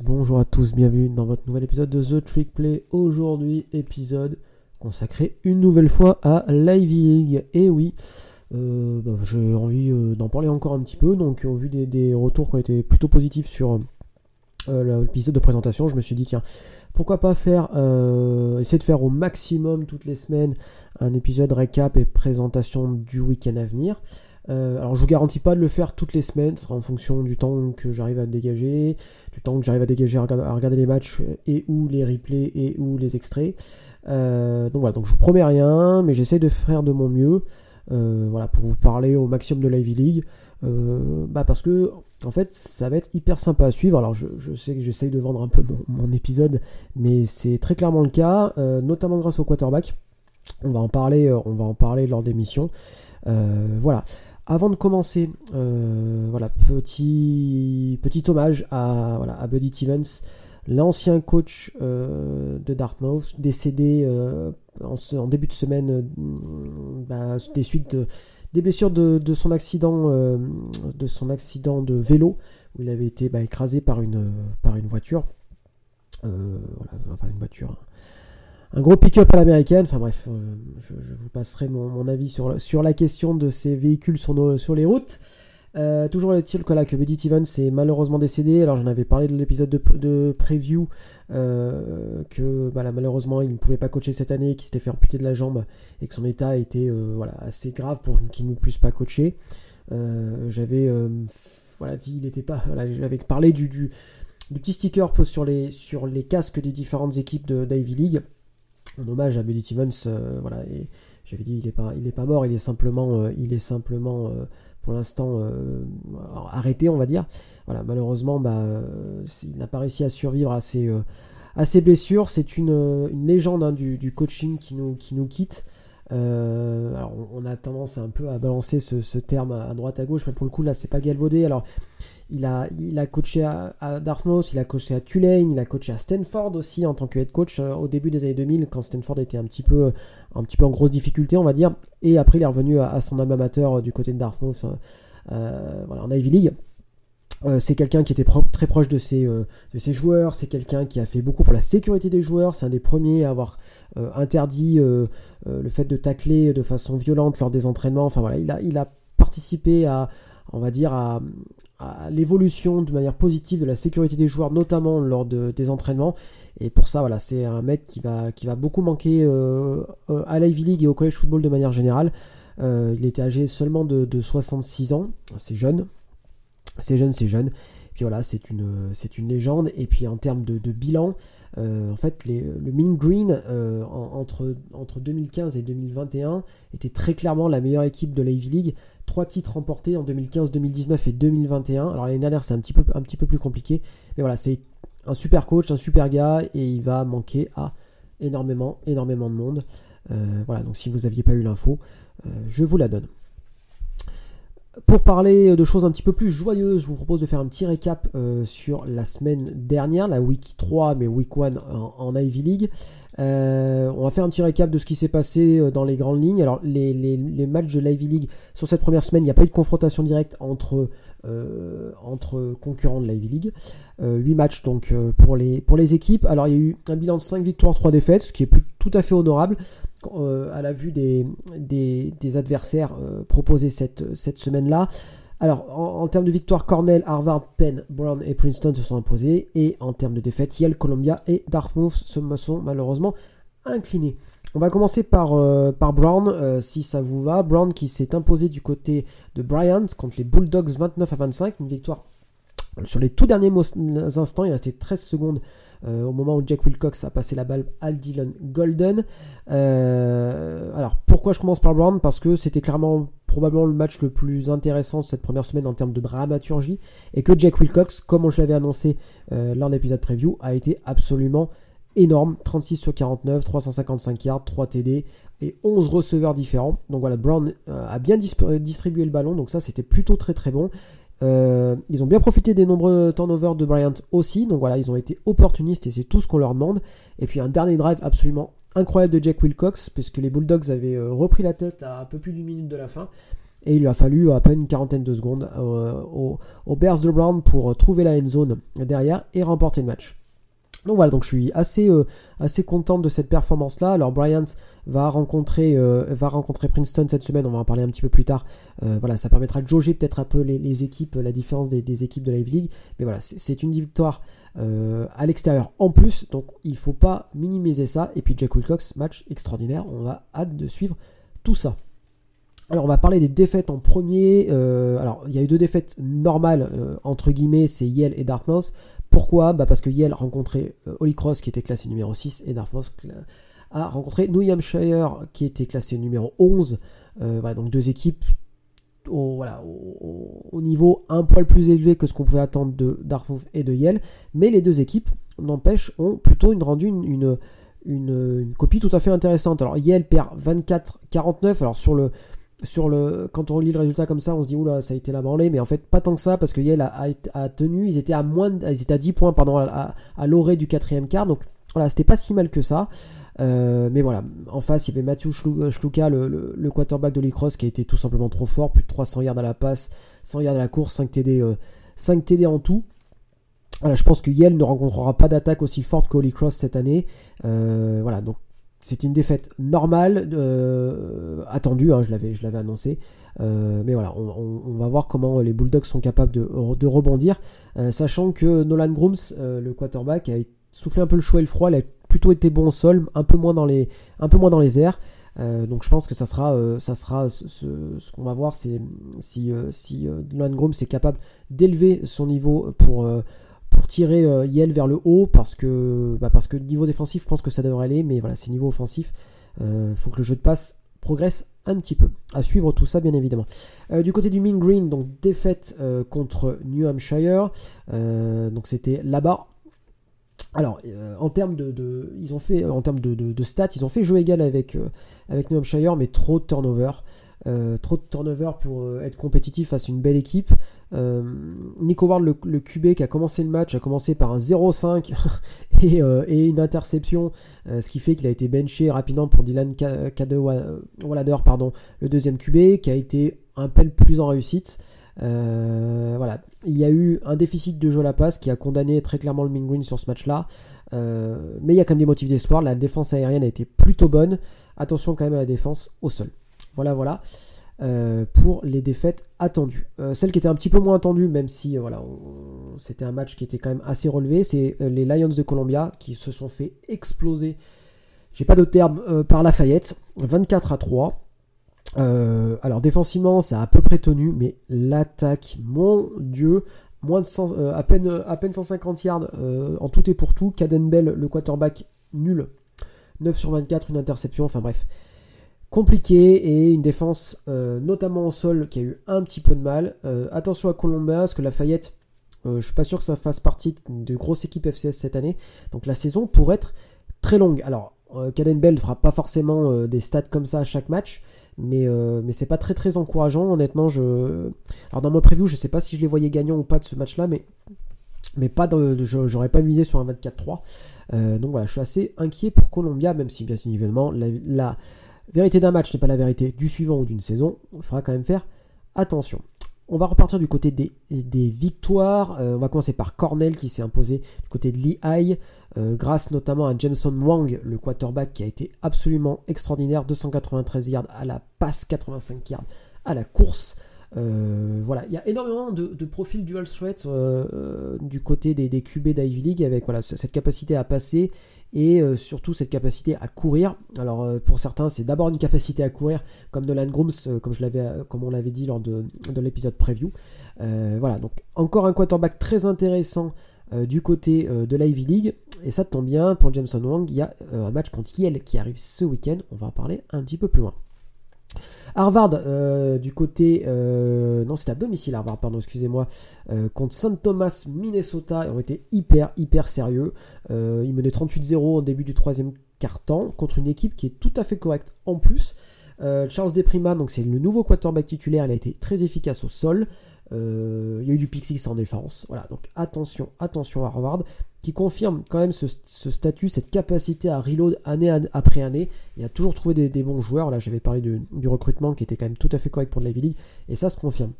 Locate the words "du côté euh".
562.98-564.44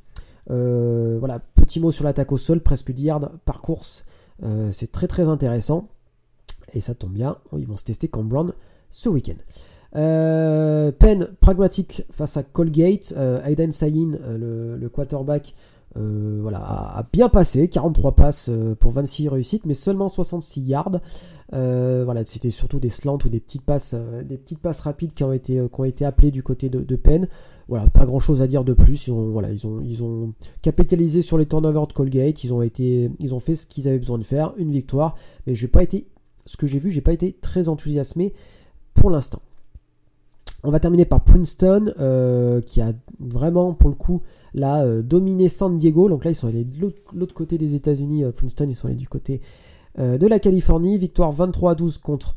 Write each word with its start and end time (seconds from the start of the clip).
Euh, 0.50 1.16
voilà, 1.18 1.40
petit 1.40 1.80
mot 1.80 1.90
sur 1.90 2.04
l'attaque 2.04 2.32
au 2.32 2.38
sol, 2.38 2.60
presque 2.60 2.92
10 2.92 3.02
yards 3.02 3.30
par 3.44 3.60
course. 3.60 4.04
Euh, 4.44 4.70
c'est 4.72 4.90
très 4.90 5.08
très 5.08 5.28
intéressant. 5.28 5.88
Et 6.74 6.80
ça 6.80 6.94
tombe 6.94 7.12
bien, 7.12 7.36
ils 7.58 7.66
vont 7.66 7.76
se 7.76 7.84
tester 7.84 8.08
comme 8.08 8.28
Brown 8.28 8.52
ce 8.90 9.08
week-end. 9.08 9.34
Euh, 9.94 10.90
Penn 10.90 11.28
pragmatique 11.40 12.04
face 12.10 12.36
à 12.36 12.42
Colgate. 12.42 13.12
Aiden 13.44 13.72
Sayin, 13.72 14.18
le, 14.26 14.88
quarterback, 14.88 15.54
voilà, 15.94 16.58
a, 16.58 17.06
bien 17.12 17.28
passé. 17.28 17.68
43 17.68 18.12
passes 18.12 18.50
pour 18.80 18.92
26 18.92 19.28
réussites, 19.28 19.66
mais 19.66 19.74
seulement 19.74 20.08
66 20.08 20.60
yards. 20.62 21.00
voilà, 21.50 22.24
c'était 22.24 22.50
surtout 22.50 22.80
des 22.80 22.88
slants 22.88 23.18
ou 23.24 23.28
des 23.28 23.40
petites 23.40 23.62
passes, 23.62 23.94
passes 24.62 24.80
rapides 24.80 25.14
qui 25.14 25.24
ont 25.24 25.32
été, 25.32 26.04
appelées 26.04 26.30
du 26.30 26.42
côté 26.42 26.68
de, 26.68 26.96
Penn. 26.96 27.28
Voilà, 27.68 27.88
pas 27.88 28.04
grand 28.04 28.18
chose 28.18 28.42
à 28.42 28.46
dire 28.46 28.64
de 28.64 28.72
plus. 28.72 29.08
Ils 29.08 30.02
ont, 30.02 30.34
capitalisé 30.62 31.22
sur 31.22 31.38
les 31.38 31.46
turnovers 31.46 31.86
de 31.86 31.92
Colgate. 31.92 32.44
Ils 32.44 32.52
ont, 32.52 33.40
fait 33.40 33.54
ce 33.54 33.66
qu'ils 33.66 33.88
avaient 33.88 33.98
besoin 33.98 34.18
de 34.18 34.24
faire. 34.24 34.54
Une 34.56 34.70
victoire. 34.70 35.16
Mais 35.46 35.54
j'ai 35.54 35.68
pas 35.68 35.82
été, 35.82 36.06
ce 36.46 36.56
que 36.56 36.66
j'ai 36.66 36.78
vu, 36.78 36.90
j'ai 36.90 37.00
pas 37.00 37.12
été 37.12 37.32
très 37.32 37.68
enthousiasmé 37.68 38.32
pour 38.94 39.10
l'instant. 39.10 39.40
On 40.64 40.70
va 40.70 40.78
terminer 40.78 41.04
par 41.04 41.24
Princeton, 41.24 41.92
euh, 41.98 42.60
qui 42.60 42.80
a 42.80 42.92
vraiment, 43.18 43.74
pour 43.74 43.90
le 43.90 43.96
coup, 43.96 44.22
là, 44.54 44.84
euh, 44.84 45.02
dominé 45.02 45.48
San 45.48 45.76
Diego. 45.76 46.08
Donc 46.08 46.24
là, 46.24 46.30
ils 46.30 46.34
sont 46.34 46.48
allés 46.48 46.64
de 46.64 46.92
l'autre 47.12 47.34
côté 47.34 47.58
des 47.58 47.74
États-Unis. 47.74 48.24
Euh, 48.24 48.32
Princeton, 48.32 48.66
ils 48.68 48.74
sont 48.74 48.88
allés 48.88 48.96
du 48.96 49.08
côté 49.08 49.40
de 49.98 50.26
la 50.26 50.38
Californie. 50.38 50.96
Victoire 50.96 51.32
23 51.32 51.72
à 51.72 51.74
12 51.74 51.98
contre 51.98 52.34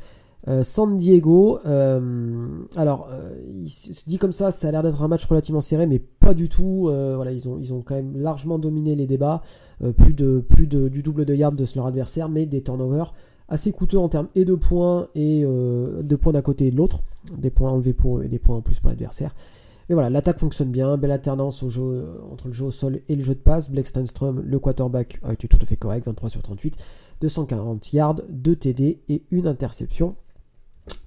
euh, 0.47 0.61
San 0.61 0.95
Diego, 0.95 1.59
euh, 1.65 2.47
alors 2.75 3.07
euh, 3.09 3.33
il 3.63 3.69
se 3.69 4.05
dit 4.05 4.19
comme 4.19 4.31
ça, 4.31 4.51
ça 4.51 4.67
a 4.67 4.71
l'air 4.71 4.83
d'être 4.83 5.01
un 5.01 5.07
match 5.07 5.25
relativement 5.25 5.61
serré, 5.61 5.87
mais 5.87 5.97
pas 5.97 6.35
du 6.35 6.49
tout. 6.49 6.83
voilà, 7.15 7.31
ils 7.31 7.49
ont, 7.49 7.81
quand 7.81 7.95
même 7.95 8.15
largement 8.15 8.59
dominé 8.59 8.95
les 8.95 9.07
débats, 9.07 9.41
plus, 9.97 10.13
de, 10.13 10.43
du 10.89 11.01
double 11.01 11.25
de 11.25 11.33
yards 11.33 11.53
de 11.53 11.65
leur 11.75 11.87
adversaire, 11.87 12.29
mais 12.29 12.45
des 12.45 12.61
turnovers 12.61 13.13
assez 13.47 13.71
coûteux 13.71 13.99
en 13.99 14.09
termes 14.09 14.27
et 14.35 14.43
de 14.43 14.55
points 14.55 15.07
et 15.15 15.43
de 15.43 16.15
points 16.15 16.33
d'un 16.33 16.41
côté 16.41 16.67
et 16.67 16.71
de 16.71 16.77
l'autre, 16.77 17.01
des 17.37 17.49
points 17.49 17.71
enlevés 17.71 17.93
pour 17.93 18.19
eux 18.19 18.23
et 18.23 18.27
des 18.27 18.39
points 18.39 18.57
en 18.57 18.61
plus 18.61 18.79
pour 18.79 18.89
l'adversaire. 18.89 19.35
Mais 19.87 19.93
voilà, 19.93 20.09
l'attaque 20.09 20.39
fonctionne 20.39 20.71
bien, 20.71 20.97
belle 20.97 21.11
alternance 21.11 21.61
au 21.61 21.69
jeu, 21.69 22.19
entre 22.31 22.47
le 22.47 22.53
jeu 22.53 22.65
au 22.65 22.71
sol 22.71 23.01
et 23.07 23.15
le 23.15 23.23
jeu 23.23 23.35
de 23.35 23.39
passe. 23.39 23.69
Blake 23.69 23.87
Stanstrom, 23.87 24.41
le 24.41 24.59
quarterback, 24.59 25.19
a 25.23 25.33
été 25.33 25.47
tout 25.47 25.59
à 25.61 25.65
fait 25.65 25.77
correct, 25.77 26.05
23 26.05 26.29
sur 26.29 26.41
38, 26.41 26.77
240 27.21 27.93
yards, 27.93 28.21
2 28.29 28.55
TD 28.55 29.01
et 29.09 29.23
une 29.29 29.47
interception. 29.47 30.15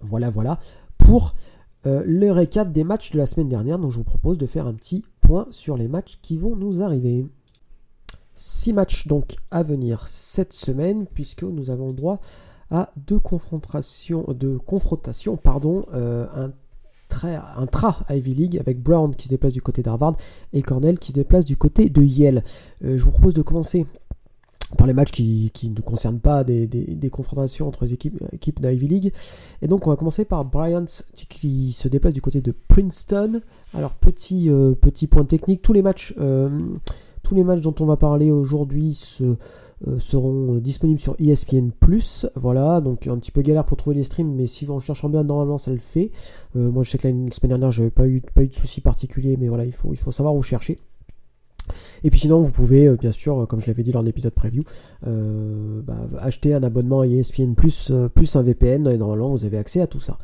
Voilà, 0.01 0.31
voilà, 0.31 0.59
pour 0.97 1.35
euh, 1.87 2.03
le 2.05 2.31
récap 2.31 2.73
des 2.73 2.85
matchs 2.85 3.13
de 3.13 3.19
la 3.19 3.27
semaine 3.27 3.49
dernière. 3.49 3.79
Donc 3.79 3.91
je 3.91 3.97
vous 3.97 4.05
propose 4.05 4.39
de 4.39 4.47
faire 4.47 4.67
un 4.67 4.75
petit 4.75 5.05
point 5.21 5.47
sur 5.51 5.77
les 5.77 5.89
matchs 5.89 6.19
qui 6.23 6.37
vont 6.37 6.55
nous 6.55 6.83
arriver. 6.83 7.27
Six 8.37 8.73
matchs 8.73 9.09
donc 9.09 9.37
à 9.51 9.63
venir 9.65 10.07
cette 10.07 10.53
semaine, 10.53 11.07
puisque 11.07 11.43
nous 11.43 11.71
avons 11.71 11.93
droit 11.93 12.21
à 12.71 12.93
deux 12.97 13.19
confrontations, 13.19 14.25
pardon, 15.37 15.87
euh, 15.95 16.49
un 17.25 17.67
tra 17.67 18.05
Ivy 18.11 18.35
League 18.35 18.59
avec 18.59 18.83
Brown 18.83 19.15
qui 19.15 19.25
se 19.25 19.29
déplace 19.29 19.53
du 19.53 19.63
côté 19.63 19.83
d'Harvard 19.83 20.17
et 20.53 20.63
Cornell 20.63 20.99
qui 20.99 21.09
se 21.09 21.15
déplace 21.15 21.45
du 21.45 21.57
côté 21.57 21.89
de 21.89 22.03
Yale. 22.03 22.45
Euh, 22.85 22.99
je 22.99 23.05
vous 23.05 23.11
propose 23.11 23.35
de 23.35 23.43
commencer 23.43 23.87
par 24.77 24.87
les 24.87 24.93
matchs 24.93 25.11
qui, 25.11 25.51
ne 25.65 25.81
concernent 25.81 26.21
pas 26.21 26.45
des, 26.45 27.11
confrontations 27.11 27.67
entre 27.67 27.85
les 27.85 27.95
équipes, 27.95 28.23
équipes 28.33 28.61
d'Ivy 28.61 28.89
League. 28.89 29.13
Et 29.63 29.69
donc 29.69 29.87
on 29.87 29.91
va 29.91 29.97
commencer 29.97 30.25
par 30.25 30.45
Bryant 30.45 30.85
qui 31.15 31.73
se 31.73 31.89
déplace 31.89 32.13
du 32.13 32.21
côté 32.21 32.41
de 32.41 32.53
Princeton. 32.53 33.41
Alors 33.75 33.93
petit, 33.93 34.51
euh, 34.51 34.75
petit 34.75 35.07
point 35.07 35.25
technique, 35.25 35.63
tous 35.63 35.73
les 35.73 35.83
matchs, 35.83 36.15
euh, 36.19 36.51
tous 37.23 37.35
les 37.35 37.45
matchs 37.45 37.61
dont 37.61 37.75
on 37.81 37.87
va 37.87 37.97
parler 37.97 38.31
aujourd'hui 38.31 39.01
euh, 39.23 39.37
seront 39.99 40.57
disponibles 40.57 41.01
sur 41.01 41.15
ESPN+. 41.19 41.71
Voilà, 42.35 42.81
donc 42.81 43.07
un 43.07 43.19
petit 43.19 43.31
peu 43.31 43.43
galère 43.43 43.65
pour 43.65 43.77
trouver 43.77 43.97
les 43.97 44.05
streams, 44.05 44.35
mais 44.35 44.47
si 44.47 44.69
on 44.69 44.81
cherche 44.81 45.07
bien, 45.07 45.23
normalement 45.23 45.59
ça 45.59 45.71
le 45.71 45.79
fait. 45.79 46.11
moi 46.55 46.83
je 46.83 46.91
sais 46.91 46.99
que 46.99 47.07
la 47.07 47.13
semaine 47.13 47.51
dernière 47.51 47.71
j'avais 47.71 47.91
pas 47.91 48.07
eu, 48.07 48.21
pas 48.21 48.43
eu 48.43 48.49
de 48.49 48.55
soucis 48.55 48.81
particuliers, 48.81 49.37
mais 49.39 49.49
voilà, 49.49 49.65
il 49.65 49.73
faut, 49.73 49.93
il 49.93 49.99
faut 49.99 50.11
savoir 50.13 50.35
où 50.35 50.43
chercher. 50.43 50.79
Et 52.05 52.11
puis 52.11 52.21
sinon, 52.21 52.41
vous 52.43 52.53
pouvez, 52.53 52.87
euh, 52.87 52.97
bien 52.97 53.13
sûr, 53.13 53.47
comme 53.49 53.61
je 53.61 53.67
l'avais 53.67 53.83
dit 53.83 53.93
lors 53.93 54.03
de 54.03 54.09
l'épisode 54.09 54.33
preview, 54.33 54.63
euh, 55.07 55.81
bah, 55.83 56.07
acheter 56.21 56.55
un 56.55 56.63
abonnement 56.63 57.01
à 57.01 57.07
ESPN 57.07 57.55
plus, 57.55 57.91
euh, 57.91 58.09
plus 58.09 58.37
un 58.37 58.43
VPN, 58.43 58.89
et 58.89 58.97
normalement, 58.97 59.31
vous 59.31 59.45
avez 59.45 59.59
accès 59.59 59.81
à 59.81 59.87
tout 59.87 60.01
ça. 60.01 60.19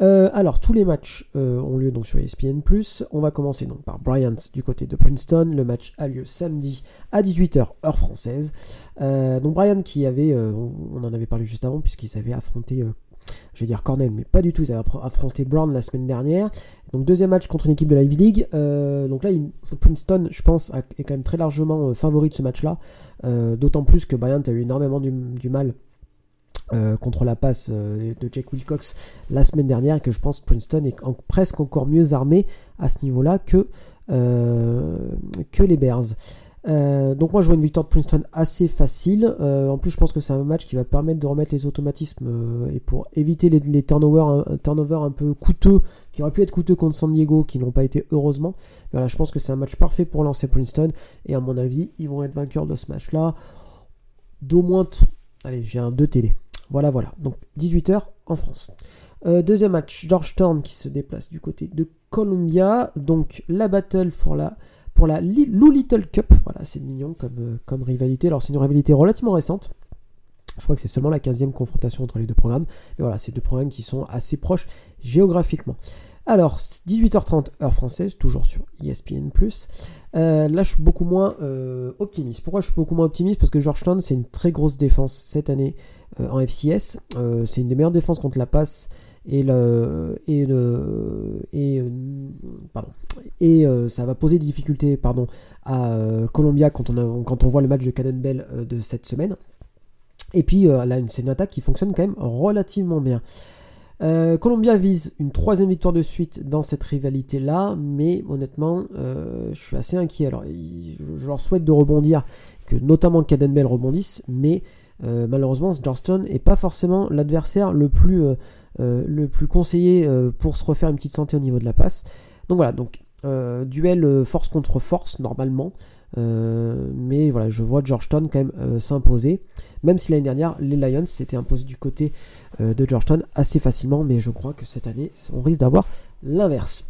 Alors, 0.00 0.60
tous 0.60 0.72
les 0.72 0.84
matchs 0.84 1.28
ont 1.34 1.76
lieu 1.76 1.90
donc 1.90 2.06
sur 2.06 2.18
ESPN+. 2.18 2.62
On 3.10 3.20
va 3.20 3.30
commencer 3.30 3.66
donc 3.66 3.82
par 3.82 3.98
Bryant 3.98 4.36
du 4.52 4.62
côté 4.62 4.86
de 4.86 4.96
Princeton. 4.96 5.50
Le 5.54 5.64
match 5.64 5.92
a 5.98 6.08
lieu 6.08 6.24
samedi 6.24 6.82
à 7.12 7.22
18h, 7.22 7.66
heure 7.84 7.98
française. 7.98 8.52
donc 9.00 9.54
Bryant 9.54 9.82
qui 9.82 10.06
avait, 10.06 10.34
on 10.34 11.02
en 11.02 11.12
avait 11.12 11.26
parlé 11.26 11.44
juste 11.44 11.64
avant, 11.64 11.80
puisqu'ils 11.80 12.16
avaient 12.16 12.32
affronté 12.32 12.84
je 13.54 13.60
vais 13.60 13.66
dire 13.66 13.82
Cornell, 13.82 14.10
mais 14.10 14.24
pas 14.24 14.42
du 14.42 14.52
tout. 14.52 14.62
Ils 14.62 14.72
avaient 14.72 14.88
affronté 15.02 15.44
Brown 15.44 15.72
la 15.72 15.82
semaine 15.82 16.06
dernière. 16.06 16.50
Donc 16.92 17.04
deuxième 17.04 17.30
match 17.30 17.46
contre 17.48 17.66
une 17.66 17.72
équipe 17.72 17.88
de 17.88 17.94
la 17.94 18.02
League. 18.02 18.46
Euh, 18.54 19.08
donc 19.08 19.24
là, 19.24 19.30
Princeton, 19.80 20.28
je 20.30 20.42
pense, 20.42 20.72
est 20.96 21.04
quand 21.04 21.14
même 21.14 21.22
très 21.22 21.36
largement 21.36 21.88
euh, 21.88 21.94
favori 21.94 22.28
de 22.28 22.34
ce 22.34 22.42
match-là. 22.42 22.78
Euh, 23.24 23.56
d'autant 23.56 23.82
plus 23.82 24.04
que 24.04 24.16
Bryant 24.16 24.42
a 24.46 24.50
eu 24.50 24.62
énormément 24.62 25.00
du, 25.00 25.50
mal 25.50 25.74
contre 27.00 27.24
la 27.24 27.36
passe 27.36 27.70
de 27.70 28.28
Jake 28.30 28.52
Wilcox 28.52 28.94
la 29.30 29.44
semaine 29.44 29.66
dernière 29.66 29.96
et 29.96 30.00
que 30.00 30.12
je 30.12 30.20
pense 30.20 30.40
Princeton 30.40 30.84
est 30.84 30.96
presque 31.26 31.60
encore 31.60 31.86
mieux 31.86 32.12
armé 32.12 32.46
à 32.78 32.88
ce 32.88 33.04
niveau-là 33.04 33.38
que, 33.38 33.68
que 34.08 35.62
les 35.62 35.76
Bears. 35.76 36.14
Euh, 36.66 37.14
donc 37.14 37.32
moi 37.32 37.40
je 37.40 37.46
vois 37.46 37.54
une 37.54 37.62
victoire 37.62 37.84
de 37.84 37.90
Princeton 37.90 38.22
assez 38.32 38.68
facile. 38.68 39.34
Euh, 39.40 39.68
en 39.68 39.78
plus 39.78 39.90
je 39.90 39.96
pense 39.96 40.12
que 40.12 40.20
c'est 40.20 40.32
un 40.32 40.44
match 40.44 40.66
qui 40.66 40.76
va 40.76 40.84
permettre 40.84 41.20
de 41.20 41.26
remettre 41.26 41.54
les 41.54 41.66
automatismes 41.66 42.26
euh, 42.26 42.70
et 42.74 42.80
pour 42.80 43.06
éviter 43.14 43.48
les, 43.48 43.82
turnovers, 43.82 44.26
un, 44.26 45.10
peu 45.10 45.34
coûteux 45.34 45.80
qui 46.12 46.22
auraient 46.22 46.32
pu 46.32 46.42
être 46.42 46.50
coûteux 46.50 46.74
contre 46.74 46.94
San 46.94 47.12
Diego 47.12 47.44
qui 47.44 47.58
n'ont 47.58 47.70
pas 47.70 47.84
été 47.84 48.04
heureusement. 48.10 48.54
voilà, 48.92 49.06
je 49.06 49.16
pense 49.16 49.30
que 49.30 49.38
c'est 49.38 49.52
un 49.52 49.56
match 49.56 49.76
parfait 49.76 50.04
pour 50.04 50.24
lancer 50.24 50.48
Princeton 50.48 50.88
et 51.26 51.34
à 51.34 51.40
mon 51.40 51.56
avis 51.56 51.90
ils 51.98 52.08
vont 52.08 52.22
être 52.22 52.34
vainqueurs 52.34 52.66
de 52.66 52.76
ce 52.76 52.90
match 52.90 53.12
là. 53.12 53.34
D'au 54.42 54.62
moins... 54.62 54.88
Allez 55.44 55.62
j'ai 55.62 55.78
un 55.78 55.90
2 55.90 56.06
télé. 56.06 56.34
Voilà 56.70 56.90
voilà. 56.90 57.12
Donc 57.18 57.36
18h 57.58 58.02
en 58.26 58.36
France. 58.36 58.70
deuxième 59.24 59.72
match, 59.72 60.06
Georgetown 60.06 60.62
qui 60.62 60.74
se 60.74 60.88
déplace 60.88 61.30
du 61.30 61.40
côté 61.40 61.68
de 61.68 61.88
Columbia. 62.10 62.92
Donc 62.96 63.42
la 63.48 63.68
battle 63.68 64.10
pour 64.10 64.36
la 64.36 64.56
pour 64.98 65.06
la 65.06 65.20
Lou 65.20 65.70
Little 65.70 66.06
Cup. 66.08 66.34
Voilà, 66.44 66.64
c'est 66.64 66.80
mignon 66.80 67.14
comme, 67.14 67.36
euh, 67.38 67.56
comme 67.66 67.84
rivalité. 67.84 68.26
Alors, 68.26 68.42
c'est 68.42 68.52
une 68.52 68.58
rivalité 68.58 68.92
relativement 68.92 69.30
récente. 69.30 69.70
Je 70.58 70.64
crois 70.64 70.74
que 70.74 70.82
c'est 70.82 70.88
seulement 70.88 71.08
la 71.08 71.20
15e 71.20 71.52
confrontation 71.52 72.02
entre 72.02 72.18
les 72.18 72.26
deux 72.26 72.34
programmes. 72.34 72.66
Mais 72.98 73.04
voilà, 73.04 73.20
c'est 73.20 73.30
deux 73.30 73.40
programmes 73.40 73.68
qui 73.68 73.84
sont 73.84 74.02
assez 74.06 74.36
proches 74.36 74.66
géographiquement. 75.00 75.76
Alors, 76.30 76.58
18h30 76.58 77.48
heure 77.62 77.74
française, 77.74 78.16
toujours 78.16 78.46
sur 78.46 78.60
ESPN+. 78.84 79.30
Euh, 80.14 80.46
là, 80.48 80.62
je 80.62 80.74
suis 80.74 80.82
beaucoup 80.82 81.04
moins 81.04 81.34
euh, 81.40 81.92
optimiste. 81.98 82.42
Pourquoi 82.42 82.60
je 82.60 82.66
suis 82.66 82.74
beaucoup 82.74 82.94
moins 82.94 83.06
optimiste? 83.06 83.40
Parce 83.40 83.50
que 83.50 83.58
Georgetown, 83.60 84.00
c'est 84.00 84.14
une 84.14 84.26
très 84.26 84.52
grosse 84.52 84.76
défense 84.76 85.14
cette 85.14 85.50
année 85.50 85.74
en 86.18 86.40
FCS. 86.40 86.98
c'est 87.46 87.60
une 87.60 87.68
des 87.68 87.74
meilleures 87.74 87.92
défenses 87.92 88.18
contre 88.18 88.38
la 88.38 88.46
passe 88.46 88.88
et 89.28 89.42
le 89.42 90.20
et 90.26 90.46
le 90.46 91.42
et 91.52 91.80
euh, 91.80 91.86
euh, 93.42 93.88
ça 93.88 94.06
va 94.06 94.14
poser 94.14 94.38
des 94.38 94.46
difficultés 94.46 94.96
pardon 94.96 95.26
à 95.64 95.92
euh, 95.92 96.26
Columbia 96.28 96.70
quand 96.70 96.88
on 96.90 97.48
voit 97.48 97.62
le 97.62 97.68
match 97.68 97.84
de 97.84 97.90
Caden 97.90 98.20
de 98.20 98.80
cette 98.80 99.06
semaine 99.06 99.36
et 100.32 100.42
puis 100.42 100.64
là 100.64 100.96
c'est 101.08 101.22
une 101.22 101.28
attaque 101.28 101.50
qui 101.50 101.60
fonctionne 101.60 101.92
quand 101.94 102.02
même 102.02 102.16
relativement 102.16 103.00
bien 103.00 103.22
Columbia 104.00 104.76
vise 104.76 105.12
une 105.18 105.32
troisième 105.32 105.70
victoire 105.70 105.92
de 105.92 106.02
suite 106.02 106.48
dans 106.48 106.62
cette 106.62 106.84
rivalité 106.84 107.40
là 107.40 107.74
mais 107.76 108.22
honnêtement 108.28 108.84
je 108.94 109.58
suis 109.58 109.76
assez 109.76 109.96
inquiet 109.96 110.26
alors 110.26 110.44
je 110.44 111.26
leur 111.26 111.40
souhaite 111.40 111.64
de 111.64 111.72
rebondir 111.72 112.24
que 112.66 112.76
notamment 112.76 113.24
Caden 113.24 113.52
Bell 113.52 113.66
rebondisse 113.66 114.22
mais 114.28 114.62
malheureusement 115.02 115.72
Johnston 115.82 116.26
n'est 116.30 116.38
pas 116.38 116.54
forcément 116.54 117.08
l'adversaire 117.10 117.72
le 117.72 117.88
plus 117.88 118.22
euh, 118.80 119.28
conseillé 119.48 120.06
euh, 120.06 120.30
pour 120.30 120.56
se 120.56 120.64
refaire 120.64 120.88
une 120.88 120.96
petite 120.96 121.14
santé 121.14 121.36
au 121.36 121.40
niveau 121.40 121.58
de 121.58 121.64
la 121.64 121.72
passe. 121.72 122.04
Donc 122.48 122.56
voilà, 122.56 122.72
donc 122.72 123.00
euh, 123.24 123.64
duel 123.64 124.24
force 124.24 124.48
contre 124.48 124.78
force 124.78 125.18
normalement. 125.18 125.72
Mais 126.16 127.30
voilà, 127.30 127.50
je 127.50 127.62
vois 127.62 127.82
Georgetown 127.84 128.28
quand 128.28 128.44
même 128.44 128.80
s'imposer. 128.80 129.42
Même 129.82 129.98
si 129.98 130.10
l'année 130.10 130.24
dernière, 130.24 130.56
les 130.60 130.76
Lions 130.76 131.06
s'étaient 131.06 131.36
imposés 131.36 131.64
du 131.64 131.76
côté 131.76 132.12
de 132.60 132.88
Georgetown 132.88 133.22
assez 133.34 133.58
facilement. 133.58 134.04
Mais 134.04 134.20
je 134.20 134.30
crois 134.30 134.52
que 134.52 134.64
cette 134.64 134.86
année, 134.86 135.12
on 135.32 135.42
risque 135.42 135.60
d'avoir 135.60 135.86
l'inverse. 136.22 136.84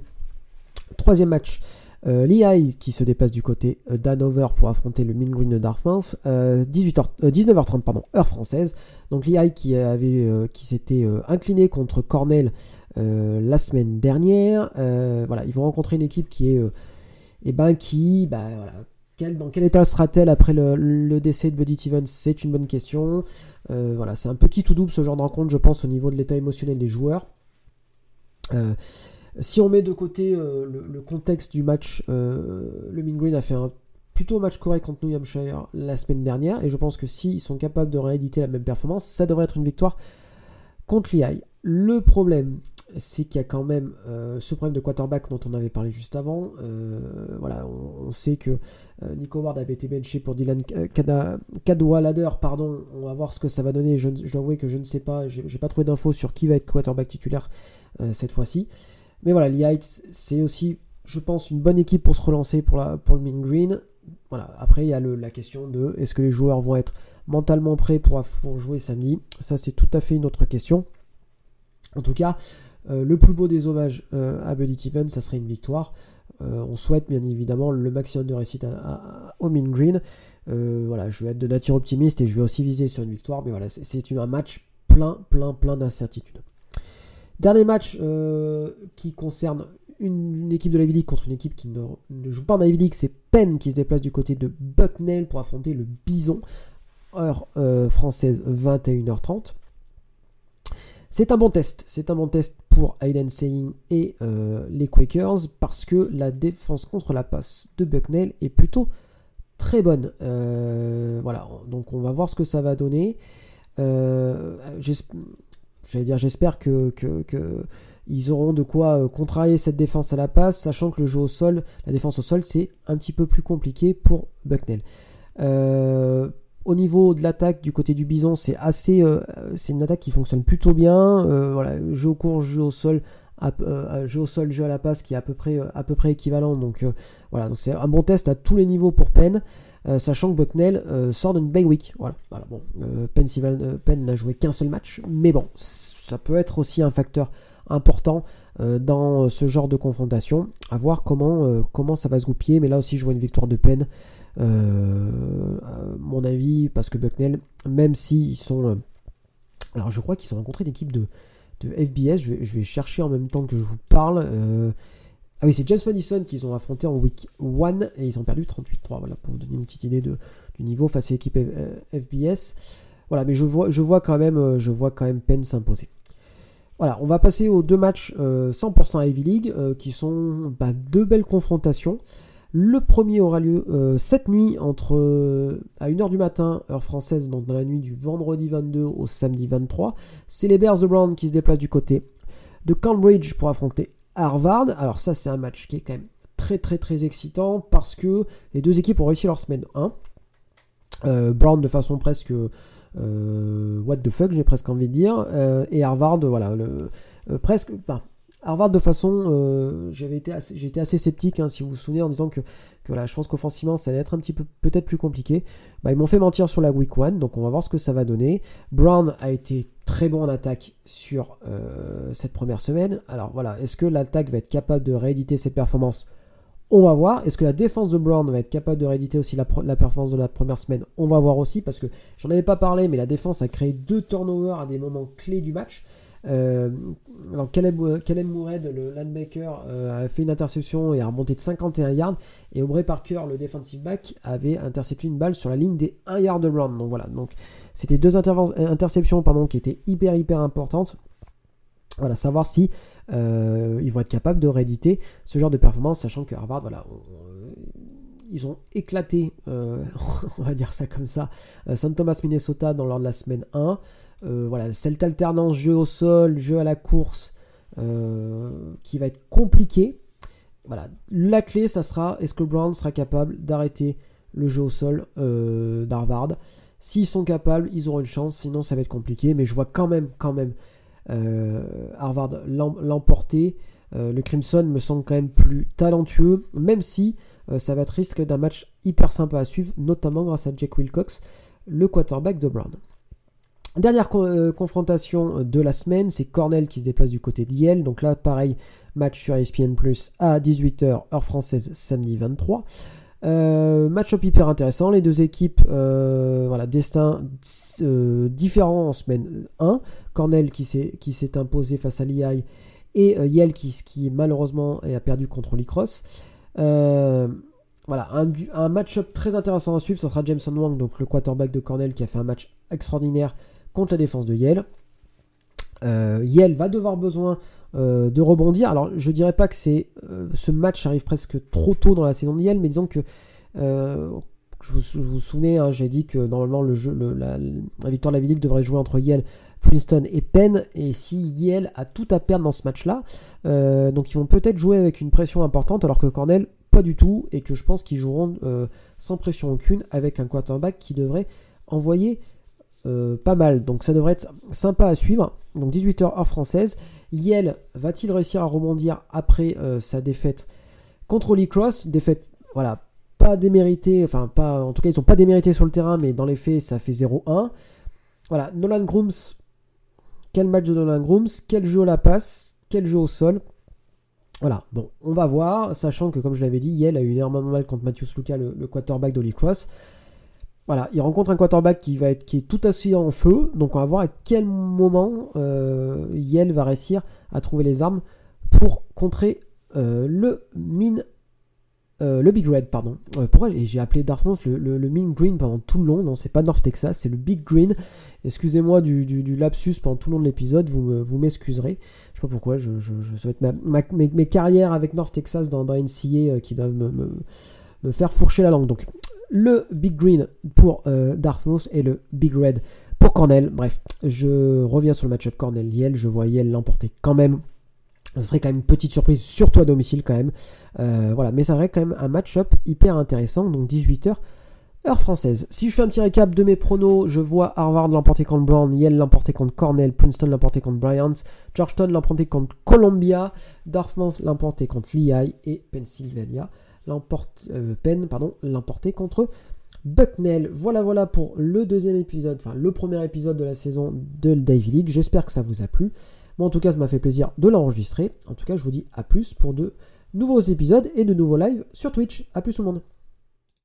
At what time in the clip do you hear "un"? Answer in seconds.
24.28-24.34, 33.54-33.72, 84.12-84.26, 101.33-101.37, 102.11-102.14, 122.87-122.97, 137.72-137.88, 146.83-146.90, 195.28-195.37, 214.14-214.18, 318.12-318.33, 318.55-318.69, 322.19-322.25, 350.20-350.26, 381.31-381.37, 421.99-422.09, 425.83-425.88